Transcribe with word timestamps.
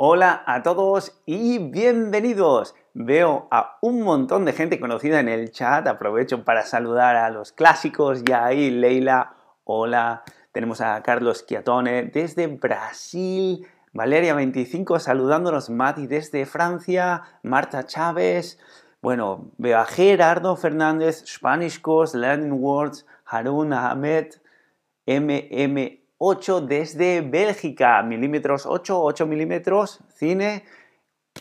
Hola 0.00 0.44
a 0.46 0.62
todos 0.62 1.20
y 1.26 1.58
bienvenidos. 1.58 2.76
Veo 2.94 3.48
a 3.50 3.78
un 3.82 4.02
montón 4.02 4.44
de 4.44 4.52
gente 4.52 4.78
conocida 4.78 5.18
en 5.18 5.28
el 5.28 5.50
chat. 5.50 5.88
Aprovecho 5.88 6.44
para 6.44 6.62
saludar 6.62 7.16
a 7.16 7.30
los 7.30 7.50
clásicos. 7.50 8.22
Ya 8.22 8.44
ahí, 8.44 8.70
Leila. 8.70 9.34
Hola. 9.64 10.22
Tenemos 10.52 10.80
a 10.82 11.02
Carlos 11.02 11.46
Chiatone 11.46 12.04
desde 12.04 12.46
Brasil. 12.46 13.66
Valeria25 13.92 15.00
saludándonos. 15.00 15.68
Mati 15.68 16.06
desde 16.06 16.46
Francia. 16.46 17.24
Marta 17.42 17.84
Chávez. 17.84 18.60
Bueno, 19.02 19.50
veo 19.58 19.80
a 19.80 19.84
Gerardo 19.84 20.54
Fernández, 20.54 21.24
Spanish 21.26 21.80
Course, 21.80 22.16
Learning 22.16 22.52
Words, 22.52 23.04
Harun 23.24 23.72
Ahmed, 23.72 24.28
MM8 26.18 26.66
desde 26.66 27.20
Bélgica, 27.20 28.02
milímetros 28.02 28.66
8, 28.66 29.02
8 29.02 29.26
milímetros, 29.26 30.00
cine, 30.08 30.64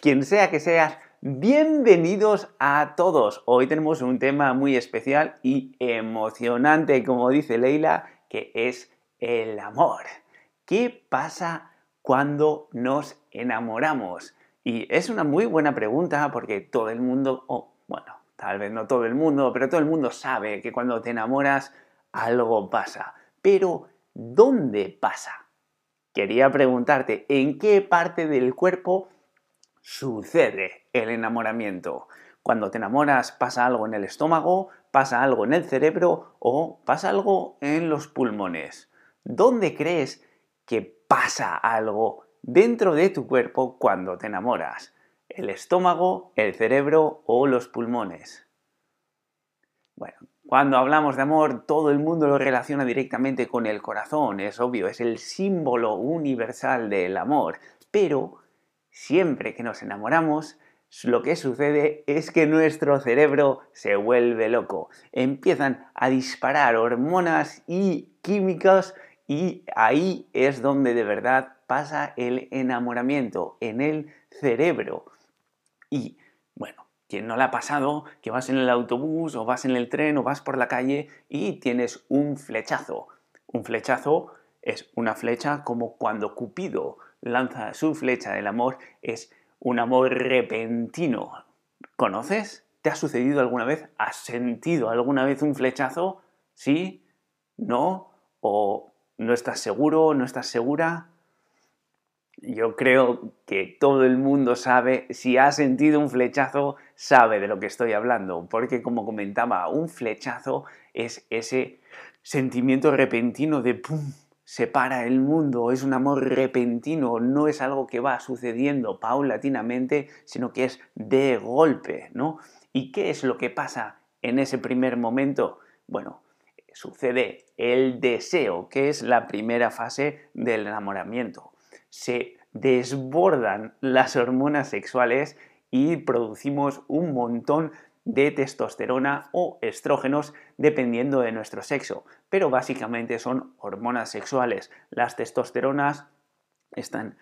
quien 0.01 0.23
sea 0.23 0.51
que 0.51 0.59
seas, 0.59 0.97
bienvenidos 1.21 2.53
a 2.59 2.93
todos. 2.95 3.41
Hoy 3.45 3.65
tenemos 3.65 4.03
un 4.03 4.19
tema 4.19 4.53
muy 4.53 4.75
especial 4.75 5.35
y 5.41 5.75
emocionante, 5.79 7.03
como 7.03 7.29
dice 7.29 7.57
Leila, 7.57 8.05
que 8.29 8.51
es 8.53 8.91
el 9.19 9.59
amor. 9.59 10.03
¿Qué 10.65 11.05
pasa 11.09 11.71
cuando 12.03 12.69
nos 12.71 13.19
enamoramos? 13.31 14.35
Y 14.63 14.85
es 14.93 15.09
una 15.09 15.23
muy 15.23 15.47
buena 15.47 15.73
pregunta 15.73 16.29
porque 16.31 16.61
todo 16.61 16.89
el 16.89 16.99
mundo, 16.99 17.45
o 17.47 17.73
bueno, 17.87 18.13
tal 18.35 18.59
vez 18.59 18.71
no 18.71 18.85
todo 18.85 19.05
el 19.05 19.15
mundo, 19.15 19.51
pero 19.53 19.69
todo 19.69 19.79
el 19.79 19.87
mundo 19.87 20.11
sabe 20.11 20.61
que 20.61 20.71
cuando 20.71 21.01
te 21.01 21.09
enamoras 21.09 21.73
algo 22.11 22.69
pasa. 22.69 23.15
Pero, 23.41 23.87
¿dónde 24.17 24.97
pasa? 24.99 25.47
Quería 26.11 26.51
preguntarte, 26.51 27.27
¿en 27.29 27.59
qué 27.59 27.81
parte 27.83 28.25
del 28.25 28.55
cuerpo 28.55 29.09
sucede 29.81 30.87
el 30.91 31.09
enamoramiento? 31.09 32.07
Cuando 32.41 32.71
te 32.71 32.79
enamoras 32.79 33.31
pasa 33.31 33.67
algo 33.67 33.85
en 33.85 33.93
el 33.93 34.03
estómago, 34.03 34.69
pasa 34.89 35.21
algo 35.21 35.45
en 35.45 35.53
el 35.53 35.65
cerebro 35.65 36.35
o 36.39 36.81
pasa 36.83 37.09
algo 37.09 37.59
en 37.61 37.89
los 37.89 38.07
pulmones. 38.07 38.91
¿Dónde 39.23 39.75
crees 39.75 40.25
que 40.65 40.81
pasa 40.81 41.55
algo 41.55 42.25
dentro 42.41 42.95
de 42.95 43.11
tu 43.11 43.27
cuerpo 43.27 43.77
cuando 43.77 44.17
te 44.17 44.25
enamoras? 44.25 44.95
¿El 45.29 45.51
estómago, 45.51 46.31
el 46.35 46.55
cerebro 46.55 47.21
o 47.27 47.45
los 47.45 47.67
pulmones? 47.67 48.47
Bueno, 49.95 50.17
cuando 50.47 50.77
hablamos 50.77 51.17
de 51.17 51.23
amor, 51.23 51.65
todo 51.65 51.91
el 51.91 51.99
mundo 51.99 52.27
lo 52.27 52.37
relaciona 52.37 52.85
directamente 52.85 53.47
con 53.47 53.65
el 53.65 53.81
corazón, 53.81 54.39
es 54.39 54.61
obvio, 54.61 54.87
es 54.87 55.01
el 55.01 55.17
símbolo 55.17 55.95
universal 55.95 56.89
del 56.89 57.17
amor. 57.17 57.59
Pero 57.91 58.37
siempre 58.89 59.53
que 59.53 59.63
nos 59.63 59.83
enamoramos, 59.83 60.57
lo 61.03 61.21
que 61.21 61.35
sucede 61.35 62.05
es 62.07 62.31
que 62.31 62.47
nuestro 62.47 63.01
cerebro 63.01 63.59
se 63.73 63.97
vuelve 63.97 64.47
loco. 64.47 64.89
Empiezan 65.11 65.85
a 65.93 66.09
disparar 66.09 66.77
hormonas 66.77 67.61
y 67.67 68.13
químicos 68.21 68.95
y 69.27 69.65
ahí 69.75 70.29
es 70.31 70.61
donde 70.61 70.93
de 70.93 71.03
verdad 71.03 71.57
pasa 71.67 72.13
el 72.15 72.47
enamoramiento, 72.51 73.57
en 73.59 73.81
el 73.81 74.13
cerebro. 74.31 75.05
Y 75.89 76.17
¿quién 77.07 77.27
no 77.27 77.37
le 77.37 77.43
ha 77.43 77.51
pasado 77.51 78.05
que 78.21 78.31
vas 78.31 78.49
en 78.49 78.57
el 78.57 78.69
autobús 78.69 79.35
o 79.35 79.45
vas 79.45 79.65
en 79.65 79.75
el 79.75 79.89
tren 79.89 80.17
o 80.17 80.23
vas 80.23 80.41
por 80.41 80.57
la 80.57 80.67
calle 80.67 81.09
y 81.29 81.53
tienes 81.59 82.05
un 82.09 82.37
flechazo? 82.37 83.07
Un 83.47 83.63
flechazo 83.63 84.33
es 84.61 84.89
una 84.95 85.15
flecha 85.15 85.63
como 85.63 85.97
cuando 85.97 86.35
Cupido 86.35 86.97
lanza 87.21 87.73
su 87.73 87.95
flecha 87.95 88.33
del 88.33 88.47
amor, 88.47 88.77
es 89.01 89.31
un 89.59 89.79
amor 89.79 90.11
repentino. 90.13 91.45
¿Conoces? 91.95 92.65
¿Te 92.81 92.89
ha 92.89 92.95
sucedido 92.95 93.39
alguna 93.39 93.65
vez? 93.65 93.89
¿Has 93.97 94.17
sentido 94.17 94.89
alguna 94.89 95.25
vez 95.25 95.41
un 95.41 95.55
flechazo? 95.55 96.21
¿Sí? 96.53 97.03
¿No? 97.57 98.11
¿O 98.39 98.91
no 99.17 99.33
estás 99.33 99.59
seguro, 99.59 100.13
no 100.13 100.25
estás 100.25 100.47
segura. 100.47 101.07
Yo 102.39 102.75
creo 102.75 103.33
que 103.47 103.77
todo 103.79 104.03
el 104.03 104.17
mundo 104.17 104.55
sabe, 104.55 105.07
si 105.09 105.37
ha 105.37 105.51
sentido 105.51 105.99
un 105.99 106.11
flechazo, 106.11 106.75
sabe 106.93 107.39
de 107.39 107.47
lo 107.47 107.59
que 107.59 107.65
estoy 107.65 107.93
hablando, 107.93 108.47
porque 108.47 108.83
como 108.83 109.05
comentaba, 109.05 109.67
un 109.69 109.89
flechazo 109.89 110.65
es 110.93 111.25
ese 111.31 111.79
sentimiento 112.21 112.91
repentino 112.91 113.63
de 113.63 113.73
¡pum! 113.73 114.13
separa 114.43 115.05
el 115.05 115.19
mundo, 115.19 115.71
es 115.71 115.81
un 115.81 115.93
amor 115.93 116.23
repentino, 116.29 117.19
no 117.19 117.47
es 117.47 117.59
algo 117.61 117.87
que 117.87 117.99
va 117.99 118.19
sucediendo 118.19 118.99
paulatinamente, 118.99 120.07
sino 120.25 120.53
que 120.53 120.65
es 120.65 120.79
de 120.93 121.37
golpe, 121.37 122.11
¿no? 122.13 122.37
¿Y 122.71 122.91
qué 122.91 123.09
es 123.09 123.23
lo 123.23 123.37
que 123.37 123.49
pasa 123.49 123.99
en 124.21 124.37
ese 124.37 124.59
primer 124.59 124.95
momento? 124.95 125.59
Bueno, 125.87 126.21
sucede 126.71 127.45
el 127.57 127.99
deseo, 127.99 128.69
que 128.69 128.89
es 128.89 129.01
la 129.01 129.27
primera 129.27 129.71
fase 129.71 130.29
del 130.33 130.67
enamoramiento. 130.67 131.51
Se 131.89 132.37
desbordan 132.51 133.75
las 133.81 134.15
hormonas 134.15 134.69
sexuales 134.69 135.37
y 135.69 135.97
producimos 135.97 136.81
un 136.87 137.13
montón 137.13 137.71
de 138.05 138.31
testosterona 138.31 139.29
o 139.33 139.59
estrógenos 139.61 140.33
dependiendo 140.57 141.19
de 141.19 141.33
nuestro 141.33 141.61
sexo, 141.61 142.05
pero 142.29 142.49
básicamente 142.49 143.19
son 143.19 143.53
hormonas 143.57 144.09
sexuales. 144.09 144.71
Las 144.89 145.17
testosteronas 145.17 146.07
están 146.71 147.17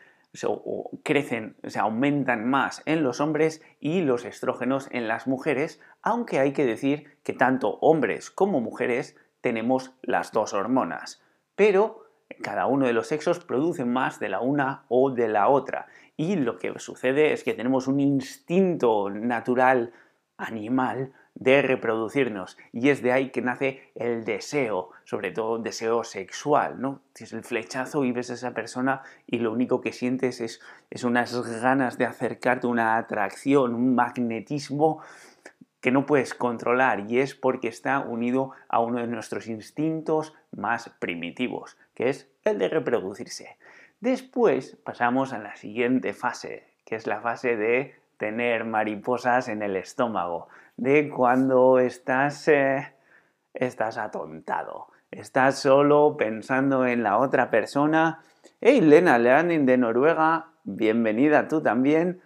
crecen, 1.03 1.55
se 1.63 1.79
aumentan 1.79 2.49
más 2.49 2.81
en 2.85 3.03
los 3.03 3.21
hombres 3.21 3.61
y 3.79 4.01
los 4.01 4.25
estrógenos 4.25 4.87
en 4.91 5.07
las 5.07 5.27
mujeres, 5.27 5.79
aunque 6.01 6.39
hay 6.39 6.51
que 6.53 6.65
decir 6.65 7.17
que 7.23 7.33
tanto 7.33 7.77
hombres 7.81 8.31
como 8.31 8.59
mujeres 8.59 9.15
tenemos 9.41 9.93
las 10.01 10.31
dos 10.31 10.53
hormonas, 10.53 11.23
pero 11.55 12.04
cada 12.41 12.65
uno 12.65 12.85
de 12.85 12.93
los 12.93 13.07
sexos 13.07 13.39
produce 13.39 13.85
más 13.85 14.19
de 14.19 14.29
la 14.29 14.39
una 14.39 14.85
o 14.87 15.11
de 15.11 15.27
la 15.27 15.47
otra. 15.47 15.87
Y 16.17 16.35
lo 16.35 16.57
que 16.57 16.77
sucede 16.79 17.33
es 17.33 17.43
que 17.43 17.53
tenemos 17.53 17.87
un 17.87 17.99
instinto 17.99 19.09
natural 19.09 19.93
animal 20.37 21.13
de 21.35 21.61
reproducirnos 21.61 22.57
y 22.71 22.89
es 22.89 23.01
de 23.01 23.11
ahí 23.11 23.29
que 23.29 23.41
nace 23.41 23.91
el 23.95 24.23
deseo, 24.23 24.91
sobre 25.03 25.31
todo 25.31 25.59
deseo 25.59 26.05
sexual, 26.05 26.79
¿no? 26.79 27.01
Tienes 27.13 27.33
el 27.33 27.43
flechazo 27.43 28.05
y 28.05 28.13
ves 28.13 28.31
a 28.31 28.35
esa 28.35 28.53
persona 28.53 29.01
y 29.27 29.39
lo 29.39 29.51
único 29.51 29.81
que 29.81 29.91
sientes 29.91 30.39
es, 30.39 30.61
es 30.89 31.03
unas 31.03 31.61
ganas 31.61 31.97
de 31.97 32.05
acercarte, 32.05 32.67
una 32.67 32.95
atracción, 32.95 33.75
un 33.75 33.95
magnetismo 33.95 35.01
que 35.81 35.91
no 35.91 36.05
puedes 36.05 36.33
controlar 36.33 37.11
y 37.11 37.19
es 37.19 37.35
porque 37.35 37.67
está 37.67 37.99
unido 37.99 38.51
a 38.69 38.79
uno 38.79 38.99
de 38.99 39.07
nuestros 39.07 39.47
instintos 39.47 40.33
más 40.51 40.89
primitivos, 40.99 41.77
que 41.95 42.09
es 42.09 42.29
el 42.43 42.59
de 42.59 42.67
reproducirse. 42.67 43.57
Después 43.99 44.77
pasamos 44.83 45.33
a 45.33 45.39
la 45.39 45.55
siguiente 45.55 46.13
fase, 46.13 46.67
que 46.85 46.95
es 46.95 47.07
la 47.07 47.21
fase 47.21 47.55
de 47.55 47.95
tener 48.17 48.65
mariposas 48.65 49.47
en 49.47 49.61
el 49.63 49.75
estómago, 49.75 50.47
de 50.77 51.09
cuando 51.09 51.79
estás, 51.79 52.47
eh, 52.47 52.93
estás 53.53 53.97
atontado, 53.97 54.87
estás 55.11 55.59
solo 55.59 56.17
pensando 56.17 56.85
en 56.85 57.03
la 57.03 57.17
otra 57.17 57.49
persona. 57.49 58.21
Hey, 58.61 58.81
Lena 58.81 59.17
Leanin 59.17 59.65
de 59.65 59.77
Noruega, 59.77 60.51
bienvenida 60.63 61.47
tú 61.47 61.61
también. 61.61 62.21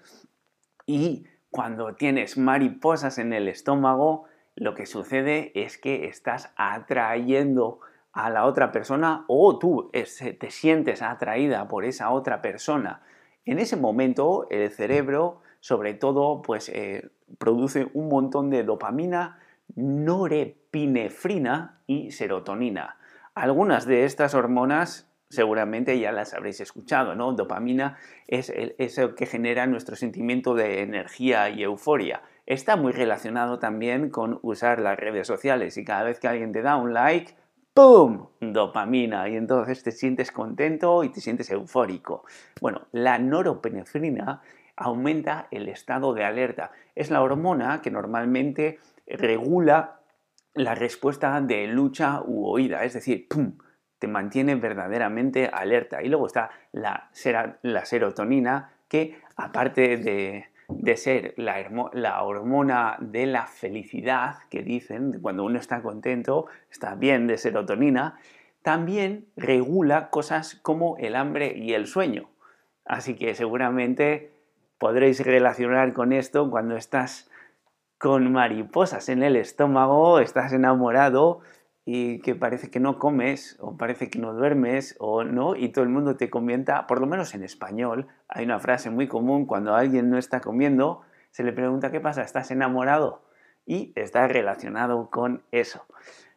Y 0.86 1.28
cuando 1.51 1.96
tienes 1.96 2.38
mariposas 2.38 3.19
en 3.19 3.34
el 3.34 3.47
estómago, 3.47 4.25
lo 4.56 4.74
que 4.74 4.86
sucede 4.86 5.51
es 5.56 5.78
que 5.78 6.06
estás 6.06 6.51
atrayendo 6.56 7.80
a 8.25 8.30
la 8.30 8.46
otra 8.46 8.71
persona 8.71 9.25
o 9.27 9.57
tú 9.57 9.89
te 9.92 10.51
sientes 10.51 11.01
atraída 11.01 11.68
por 11.68 11.86
esa 11.86 12.12
otra 12.12 12.42
persona. 12.42 13.01
En 13.45 13.60
ese 13.60 13.77
momento 13.77 14.48
el 14.50 14.69
cerebro, 14.71 15.42
sobre 15.62 15.94
todo, 15.94 16.42
pues 16.42 16.69
eh, 16.69 17.10
produce 17.38 17.89
un 17.94 18.10
montón 18.10 18.50
de 18.50 18.63
dopamina, 18.63 19.39
norepinefrina 19.75 21.81
y 21.88 22.12
serotonina. 22.12 22.98
Algunas 23.36 23.86
de 23.86 24.04
estas 24.04 24.33
hormonas 24.33 25.10
seguramente 25.30 25.98
ya 26.00 26.12
las 26.12 26.33
habréis 26.33 26.60
escuchado, 26.60 27.16
¿no? 27.16 27.31
Dopamina 27.33 27.98
es 28.27 28.51
eso 28.80 29.16
que 29.16 29.27
genera 29.27 29.68
nuestro 29.68 29.95
sentimiento 29.95 30.56
de 30.56 30.81
energía 30.81 31.50
y 31.50 31.63
euforia. 31.63 32.24
Está 32.48 32.75
muy 32.75 32.92
relacionado 32.92 33.60
también 33.60 34.10
con 34.10 34.39
usar 34.42 34.80
las 34.80 35.00
redes 35.00 35.27
sociales 35.27 35.77
y 35.77 35.86
cada 35.86 36.04
vez 36.04 36.19
que 36.19 36.27
alguien 36.27 36.51
te 36.51 36.63
da 36.63 36.75
un 36.75 36.94
like, 36.94 37.36
¡pum! 37.80 38.28
Dopamina 38.42 39.30
y 39.30 39.38
entonces 39.38 39.84
te 39.84 39.94
sientes 39.94 40.34
contento 40.34 41.02
y 41.06 41.10
te 41.10 41.22
sientes 41.22 41.50
eufórico. 41.50 42.26
Bueno, 42.60 42.88
la 42.92 43.20
norepinefrina 43.20 44.42
aumenta 44.76 45.48
el 45.50 45.70
estado 45.70 46.14
de 46.14 46.26
alerta. 46.26 46.72
Es 46.94 47.10
la 47.10 47.22
hormona 47.22 47.81
que 47.81 47.90
normalmente 47.90 48.80
regula 49.08 50.02
la 50.54 50.76
respuesta 50.76 51.40
de 51.40 51.68
lucha 51.68 52.22
u 52.26 52.48
oída, 52.48 52.84
es 52.84 52.96
decir, 52.96 53.30
te 53.98 54.08
mantiene 54.10 54.56
verdaderamente 54.56 55.48
alerta. 55.48 56.04
Y 56.04 56.10
luego 56.10 56.28
está 56.28 56.50
la, 56.74 57.10
la 57.62 57.86
serotonina, 57.86 58.74
que 58.90 59.22
aparte 59.38 59.96
de, 59.96 60.50
ser 60.95 61.33
la, 61.38 61.89
la, 61.94 62.24
hormona 62.24 62.98
de 63.00 63.25
la 63.25 63.45
felicidad, 63.45 64.38
que 64.50 64.63
dicen, 64.63 65.19
cuando 65.21 65.44
uno 65.44 65.60
está 65.60 65.81
contento, 65.81 66.48
está 66.71 66.95
bien 66.95 67.27
de 67.27 67.38
serotonina, 67.38 68.19
también 68.62 69.27
regula 69.36 70.10
cosas 70.10 70.56
como 70.56 70.98
el 70.98 71.16
hambre 71.16 71.54
y 71.56 71.74
el 71.74 71.88
sueño. 71.88 72.30
Así 72.86 73.16
que 73.16 73.36
seguramente 73.36 74.31
podréis 74.77 75.24
relacionar 75.25 75.94
con 75.94 76.13
esto 76.13 76.50
cuando 76.50 76.75
estás 76.75 77.30
con 77.98 78.31
mariposas 78.31 79.10
en 79.10 79.24
el 79.24 79.36
estómago, 79.36 80.19
estás 80.19 80.54
enamorado 80.54 81.42
y 81.91 82.19
que 82.19 82.36
parece 82.36 82.69
que 82.69 82.80
no 82.80 83.00
comes 83.00 83.57
o 83.59 83.75
parece 83.75 84.12
que 84.12 84.19
no 84.19 84.36
duermes 84.36 84.95
o 85.00 85.24
no 85.24 85.56
y 85.56 85.69
todo 85.69 85.83
el 85.83 85.89
mundo 85.89 86.18
te 86.18 86.30
comenta, 86.30 86.86
por 86.86 87.01
lo 87.01 87.07
menos 87.07 87.33
en 87.33 87.41
español, 87.44 88.06
hay 88.27 88.45
una 88.45 88.59
frase 88.59 88.91
muy 88.91 89.07
común 89.07 89.47
cuando 89.47 89.74
alguien 89.74 90.12
no 90.12 90.19
está 90.19 90.39
comiendo, 90.39 91.01
se 91.31 91.44
le 91.44 91.51
pregunta 91.51 91.89
qué 91.89 92.00
pasa, 92.00 92.21
¿estás 92.21 92.51
enamorado? 92.51 93.24
Y 93.65 93.91
está 93.95 94.27
relacionado 94.27 95.09
con 95.09 95.41
eso. 95.51 95.83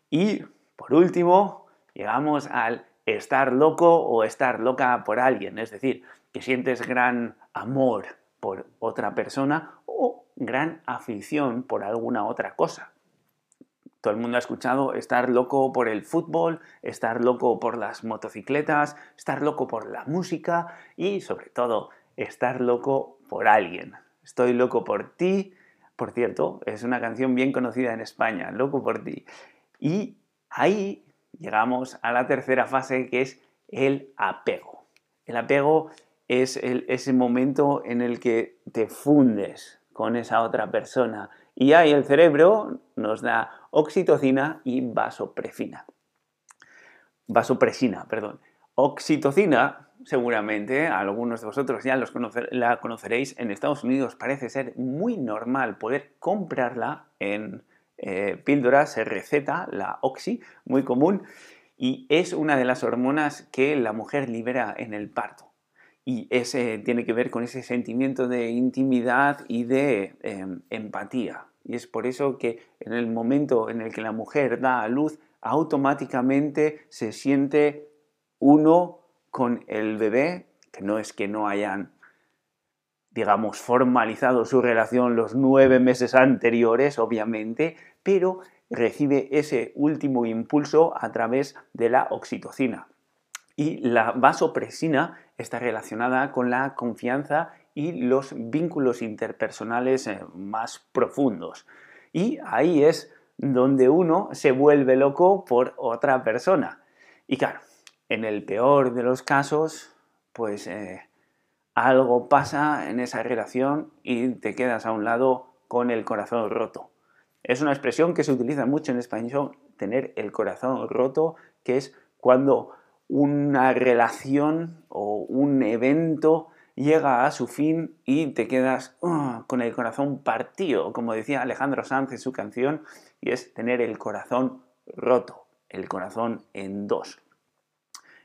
Y 0.08 0.43
por 0.76 0.94
último, 0.94 1.66
llegamos 1.93 2.46
al 2.50 2.87
estar 3.05 3.52
loco 3.52 3.96
o 3.96 4.25
estar 4.25 4.58
loca 4.58 5.05
por 5.05 5.20
alguien, 5.20 5.58
es 5.58 5.70
decir, 5.70 6.02
que 6.32 6.40
sientes 6.40 6.81
gran 6.81 7.37
amor 7.52 8.06
por 8.40 8.64
otra 8.78 9.14
persona 9.14 9.72
o 9.84 10.25
gran 10.34 10.81
afición 10.87 11.62
por 11.62 11.84
alguna 11.84 12.25
otra 12.25 12.56
cosa. 12.56 12.92
Todo 14.02 14.14
el 14.14 14.20
mundo 14.20 14.37
ha 14.37 14.40
escuchado 14.40 14.94
estar 14.94 15.31
loco 15.31 15.72
por 15.72 15.88
el 15.88 16.02
fútbol, 16.02 16.60
estar 16.82 17.22
loco 17.22 17.60
por 17.60 17.78
las 17.78 18.02
motocicletas, 18.02 18.96
estar 19.16 19.43
loco 19.43 19.69
por 19.69 19.88
la 19.88 20.04
música 20.06 20.75
y 20.96 21.20
sobre 21.20 21.50
todo 21.50 21.90
estar 22.16 22.60
loco 22.60 23.19
por 23.28 23.46
alguien. 23.46 23.94
Estoy 24.25 24.54
loco 24.54 24.82
por 24.82 25.10
ti. 25.16 25.54
Por 25.94 26.10
cierto, 26.10 26.60
es 26.66 26.82
una 26.82 27.00
canción 27.00 27.37
bien 27.37 27.52
conocida 27.52 27.93
en 27.94 28.00
España, 28.00 28.50
Loco 28.50 28.82
por 28.82 29.04
ti. 29.04 29.25
Y 29.78 30.16
ahí 30.50 31.05
llegamos 31.38 32.00
a 32.02 32.10
la 32.10 32.26
tercera 32.26 32.66
fase 32.66 33.08
que 33.08 33.20
es 33.20 33.40
el 33.69 34.12
apego. 34.16 34.84
El 35.26 35.37
apego 35.37 35.90
es 36.26 36.56
ese 36.56 37.12
momento 37.12 37.82
en 37.84 38.02
el 38.02 38.19
que 38.19 38.58
te 38.72 38.88
fundes 38.88 39.81
con 39.93 40.16
esa 40.16 40.43
otra 40.43 40.72
persona 40.72 41.31
y 41.55 41.75
ahí 41.75 41.93
el 41.93 42.05
cerebro 42.05 42.78
nos 42.96 43.20
da 43.20 43.62
oxitocina 43.72 44.60
y 44.64 44.82
vasopresina. 44.82 45.86
Vasopresina, 47.26 48.06
perdón. 48.06 48.40
Oxitocina, 48.74 49.88
seguramente 50.04 50.86
algunos 50.86 51.40
de 51.40 51.46
vosotros 51.46 51.82
ya 51.82 51.96
la 51.96 52.80
conoceréis, 52.80 53.38
en 53.38 53.50
Estados 53.50 53.82
Unidos 53.82 54.14
parece 54.14 54.50
ser 54.50 54.76
muy 54.76 55.16
normal 55.16 55.78
poder 55.78 56.14
comprarla 56.19 57.06
en 57.19 57.64
eh, 57.96 58.36
píldoras, 58.36 58.92
se 58.92 59.04
receta 59.04 59.69
la 59.70 59.98
oxi, 60.02 60.40
muy 60.64 60.84
común, 60.84 61.22
y 61.76 62.06
es 62.10 62.34
una 62.34 62.56
de 62.56 62.64
las 62.64 62.84
hormonas 62.84 63.48
que 63.52 63.74
la 63.76 63.92
mujer 63.92 64.28
libera 64.28 64.74
en 64.76 64.92
el 64.92 65.08
parto. 65.08 65.52
Y 66.04 66.26
ese 66.30 66.78
tiene 66.78 67.06
que 67.06 67.12
ver 67.12 67.30
con 67.30 67.44
ese 67.44 67.62
sentimiento 67.62 68.28
de 68.28 68.50
intimidad 68.50 69.44
y 69.48 69.64
de 69.64 70.16
em, 70.22 70.62
empatía. 70.69 71.46
Y 71.64 71.76
es 71.76 71.87
por 71.87 72.06
eso 72.06 72.38
que 72.38 72.61
en 72.81 72.93
el 72.93 73.06
momento 73.06 73.70
en 73.70 73.81
el 73.81 73.93
que 73.93 74.00
la 74.00 74.12
mujer 74.12 74.61
da 74.61 74.82
a 74.82 74.88
luz, 74.88 75.19
automáticamente 75.41 76.87
se 76.88 77.12
siente 77.12 77.88
uno 78.38 79.00
con 79.31 79.64
el 79.69 79.97
bebé, 79.97 80.47
que 80.73 80.82
no 80.82 80.99
es 80.99 81.12
que 81.12 81.29
no 81.29 81.49
hayan 81.49 81.93
digamos, 83.14 83.61
formalizado 83.61 84.44
su 84.44 84.62
relación 84.62 85.17
los 85.17 85.35
nueve 85.35 85.81
meses 85.81 86.14
anteriores, 86.14 86.99
obviamente, 86.99 87.76
pero 88.03 88.41
recibe 88.70 89.29
ese 89.32 89.73
último 89.75 90.25
impulso 90.25 90.94
a 90.99 91.12
través 91.12 91.55
de 91.75 91.91
la 91.91 92.08
oxitocina. 92.11 92.88
Y 93.55 93.87
la 93.87 94.12
vasopresina 94.12 95.19
está 95.37 95.58
relacionada 95.58 96.32
con 96.32 96.49
la 96.49 96.75
confianza 96.75 97.53
y 97.74 97.92
los 97.92 98.34
vínculos 98.36 99.02
interpersonales 99.02 100.06
eh, 100.06 100.20
más 100.34 100.86
profundos. 100.92 101.66
Y 102.12 102.38
ahí 102.44 102.84
es 102.84 103.12
donde 103.38 103.88
uno 103.88 104.28
se 104.32 104.52
vuelve 104.52 104.96
loco 104.96 105.44
por 105.44 105.74
otra 105.76 106.22
persona. 106.22 106.82
Y 107.26 107.36
claro, 107.36 107.60
en 108.08 108.24
el 108.24 108.44
peor 108.44 108.94
de 108.94 109.02
los 109.02 109.22
casos, 109.22 109.94
pues 110.32 110.66
eh, 110.66 111.08
algo 111.74 112.28
pasa 112.28 112.90
en 112.90 113.00
esa 113.00 113.22
relación 113.22 113.92
y 114.02 114.28
te 114.34 114.54
quedas 114.54 114.86
a 114.86 114.92
un 114.92 115.04
lado 115.04 115.54
con 115.69 115.90
el 115.90 116.04
corazón 116.04 116.50
roto. 116.50 116.90
Es 117.42 117.62
una 117.62 117.72
expresión 117.72 118.14
que 118.14 118.24
se 118.24 118.32
utiliza 118.32 118.66
mucho 118.66 118.92
en 118.92 118.98
español, 118.98 119.56
tener 119.76 120.12
el 120.16 120.30
corazón 120.30 120.88
roto, 120.88 121.34
que 121.64 121.76
es 121.76 121.94
cuando 122.19 122.70
una 123.08 123.72
relación 123.72 124.84
o 124.88 125.16
un 125.28 125.62
evento 125.62 126.51
llega 126.74 127.26
a 127.26 127.30
su 127.30 127.46
fin 127.46 127.96
y 128.04 128.28
te 128.28 128.48
quedas 128.48 128.96
uh, 129.00 129.42
con 129.46 129.62
el 129.62 129.74
corazón 129.74 130.22
partido, 130.22 130.92
como 130.92 131.12
decía 131.12 131.42
Alejandro 131.42 131.84
Sanz 131.84 132.12
en 132.12 132.19
su 132.19 132.32
canción, 132.32 132.84
y 133.20 133.30
es 133.30 133.52
tener 133.54 133.80
el 133.80 133.98
corazón 133.98 134.62
roto, 134.86 135.46
el 135.69 135.88
corazón 135.88 136.44
en 136.52 136.86
dos. 136.86 137.20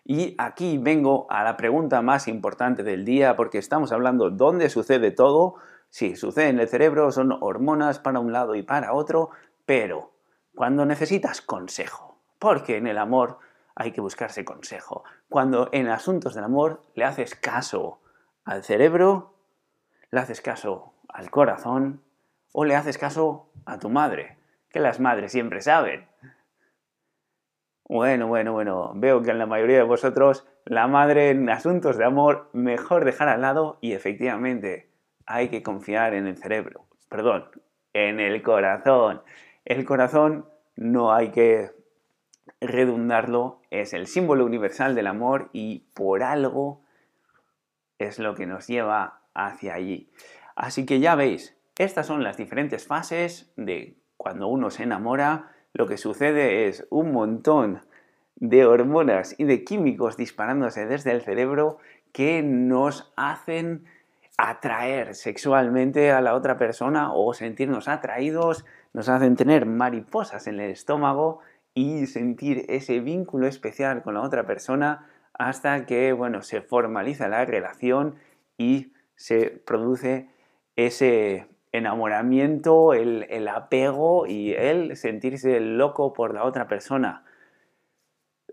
Y 0.09 0.35
aquí 0.37 0.77
vengo 0.77 1.27
a 1.29 1.43
la 1.43 1.57
pregunta 1.57 2.01
más 2.01 2.29
importante 2.29 2.83
del 2.83 3.03
día, 3.03 3.35
porque 3.35 3.57
estamos 3.57 3.91
hablando 3.91 4.29
dónde 4.29 4.69
sucede 4.69 5.11
todo. 5.11 5.55
Sí, 5.89 6.15
sucede 6.15 6.47
en 6.47 6.59
el 6.59 6.69
cerebro, 6.69 7.11
son 7.11 7.37
hormonas 7.41 7.99
para 7.99 8.19
un 8.19 8.31
lado 8.31 8.55
y 8.55 8.63
para 8.63 8.93
otro, 8.93 9.31
pero 9.65 10.13
cuando 10.55 10.85
necesitas 10.85 11.41
consejo, 11.41 12.19
porque 12.39 12.77
en 12.77 12.87
el 12.87 12.97
amor 12.97 13.39
hay 13.75 13.91
que 13.91 14.01
buscarse 14.01 14.45
consejo. 14.45 15.03
Cuando 15.29 15.69
en 15.73 15.89
asuntos 15.89 16.33
del 16.33 16.45
amor 16.45 16.81
le 16.95 17.03
haces 17.03 17.35
caso 17.35 17.99
al 18.47 18.63
cerebro, 18.63 19.33
le 20.09 20.21
haces 20.21 20.41
caso 20.41 20.93
al 21.09 21.29
corazón 21.29 22.01
o 22.53 22.63
le 22.63 22.75
haces 22.75 22.97
caso 22.97 23.49
a 23.65 23.77
tu 23.77 23.89
madre, 23.89 24.37
que 24.69 24.79
las 24.79 25.01
madres 25.01 25.33
siempre 25.33 25.59
saben. 25.61 26.07
Bueno, 27.89 28.27
bueno, 28.27 28.53
bueno, 28.53 28.93
veo 28.95 29.21
que 29.21 29.31
en 29.31 29.39
la 29.39 29.45
mayoría 29.47 29.77
de 29.77 29.83
vosotros 29.83 30.47
la 30.63 30.87
madre 30.87 31.29
en 31.29 31.49
asuntos 31.49 31.97
de 31.97 32.05
amor 32.05 32.49
mejor 32.53 33.03
dejar 33.03 33.27
al 33.27 33.41
lado 33.41 33.79
y 33.81 33.91
efectivamente 33.91 34.89
hay 35.25 35.49
que 35.49 35.61
confiar 35.61 36.13
en 36.13 36.25
el 36.25 36.37
cerebro, 36.37 36.85
perdón, 37.09 37.49
en 37.91 38.21
el 38.21 38.41
corazón. 38.43 39.23
El 39.65 39.83
corazón 39.83 40.45
no 40.77 41.13
hay 41.13 41.31
que 41.31 41.71
redundarlo, 42.61 43.61
es 43.71 43.91
el 43.93 44.07
símbolo 44.07 44.45
universal 44.45 44.95
del 44.95 45.07
amor 45.07 45.49
y 45.51 45.79
por 45.93 46.23
algo 46.23 46.86
es 47.99 48.19
lo 48.19 48.35
que 48.35 48.45
nos 48.45 48.67
lleva 48.67 49.21
hacia 49.33 49.73
allí. 49.73 50.11
Así 50.55 50.85
que 50.85 50.99
ya 50.99 51.15
veis, 51.15 51.57
estas 51.77 52.07
son 52.07 52.23
las 52.23 52.37
diferentes 52.37 52.87
fases 52.87 53.51
de 53.55 53.97
cuando 54.17 54.47
uno 54.47 54.71
se 54.71 54.83
enamora, 54.83 55.51
lo 55.73 55.87
que 55.87 55.97
sucede 55.97 56.67
es 56.67 56.87
un 56.89 57.11
montón 57.11 57.81
de 58.35 58.65
hormonas 58.65 59.35
y 59.37 59.45
de 59.45 59.63
químicos 59.63 60.17
disparándose 60.17 60.85
desde 60.85 61.11
el 61.11 61.21
cerebro 61.21 61.77
que 62.11 62.41
nos 62.43 63.13
hacen 63.15 63.85
atraer 64.37 65.15
sexualmente 65.15 66.11
a 66.11 66.21
la 66.21 66.35
otra 66.35 66.57
persona 66.57 67.11
o 67.13 67.33
sentirnos 67.33 67.87
atraídos, 67.87 68.65
nos 68.93 69.09
hacen 69.09 69.35
tener 69.35 69.65
mariposas 69.65 70.47
en 70.47 70.59
el 70.59 70.71
estómago 70.71 71.39
y 71.73 72.07
sentir 72.07 72.65
ese 72.69 72.99
vínculo 72.99 73.47
especial 73.47 74.01
con 74.03 74.15
la 74.15 74.21
otra 74.21 74.45
persona 74.45 75.07
hasta 75.37 75.85
que, 75.85 76.13
bueno, 76.13 76.41
se 76.41 76.61
formaliza 76.61 77.27
la 77.27 77.45
relación 77.45 78.15
y 78.57 78.93
se 79.15 79.49
produce 79.49 80.29
ese 80.75 81.47
enamoramiento, 81.71 82.93
el, 82.93 83.47
apego 83.47 84.25
y 84.25 84.53
el 84.53 84.95
sentirse 84.95 85.59
loco 85.59 86.13
por 86.13 86.33
la 86.33 86.43
otra 86.43 86.67
persona. 86.67 87.23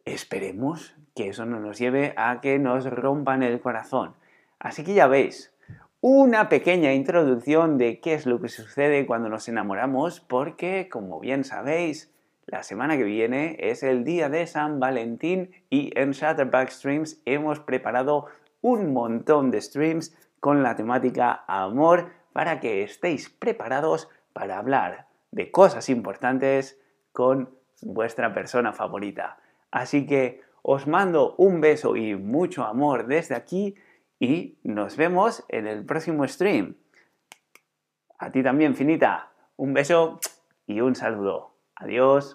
Esperemos 0.05 0.97
que 1.15 1.29
eso 1.29 1.47
no 1.47 1.61
nos 1.61 1.79
lleve 1.79 2.13
a 2.17 2.41
que 2.41 2.59
nos 2.59 2.85
rompan 2.87 3.43
el 3.43 3.61
corazón. 3.61 4.15
Así 4.59 4.85
que 4.85 4.95
ya 4.95 5.07
veis, 5.07 5.55
una 6.01 6.49
pequeña 6.49 6.93
introducción 6.93 7.79
de 7.79 8.01
qué 8.01 8.15
es 8.15 8.27
lo 8.27 8.41
que 8.41 8.49
sucede 8.49 9.07
cuando 9.07 9.29
nos 9.29 9.49
enamoramos, 9.49 10.21
porque 10.21 10.89
como 10.91 11.21
bien 11.21 11.45
sabéis, 11.45 12.14
la 12.47 12.63
semana 12.63 12.97
que 12.97 13.05
viene 13.05 13.57
es 13.59 13.83
el 13.83 14.05
día 14.05 14.29
de 14.29 14.47
San 14.47 14.81
Valentín 14.81 15.51
y 15.71 15.91
en 15.99 16.13
Shutterback 16.13 16.71
Streams 16.71 17.21
hemos 17.25 17.61
preparado 17.61 18.27
un 18.61 18.93
montón 18.93 19.51
de 19.51 19.61
streams 19.61 20.17
con 20.41 20.63
la 20.63 20.77
temática 20.77 21.45
amor 21.47 22.11
para 22.33 22.61
que 22.61 22.83
estéis 22.83 23.31
preparados 23.31 24.09
para 24.33 24.59
hablar 24.59 25.07
de 25.31 25.51
cosas 25.51 25.89
importantes 25.89 26.79
con 27.13 27.51
vuestra 27.83 28.35
persona 28.35 28.73
favorita. 28.73 29.39
Así 29.71 30.07
que 30.07 30.43
os 30.63 30.87
mando 30.87 31.35
un 31.37 31.61
beso 31.61 31.97
y 31.97 32.15
mucho 32.15 32.65
amor 32.65 33.07
desde 33.07 33.35
aquí 33.35 33.75
y 34.19 34.59
nos 34.63 34.97
vemos 34.97 35.45
en 35.49 35.67
el 35.67 35.85
próximo 35.85 36.27
stream. 36.27 36.77
A 38.19 38.31
ti 38.31 38.43
también, 38.43 38.75
Finita. 38.75 39.31
Un 39.57 39.75
beso 39.75 40.21
y 40.67 40.81
un 40.81 40.95
saludo. 40.95 41.54
Adiós. 41.85 42.35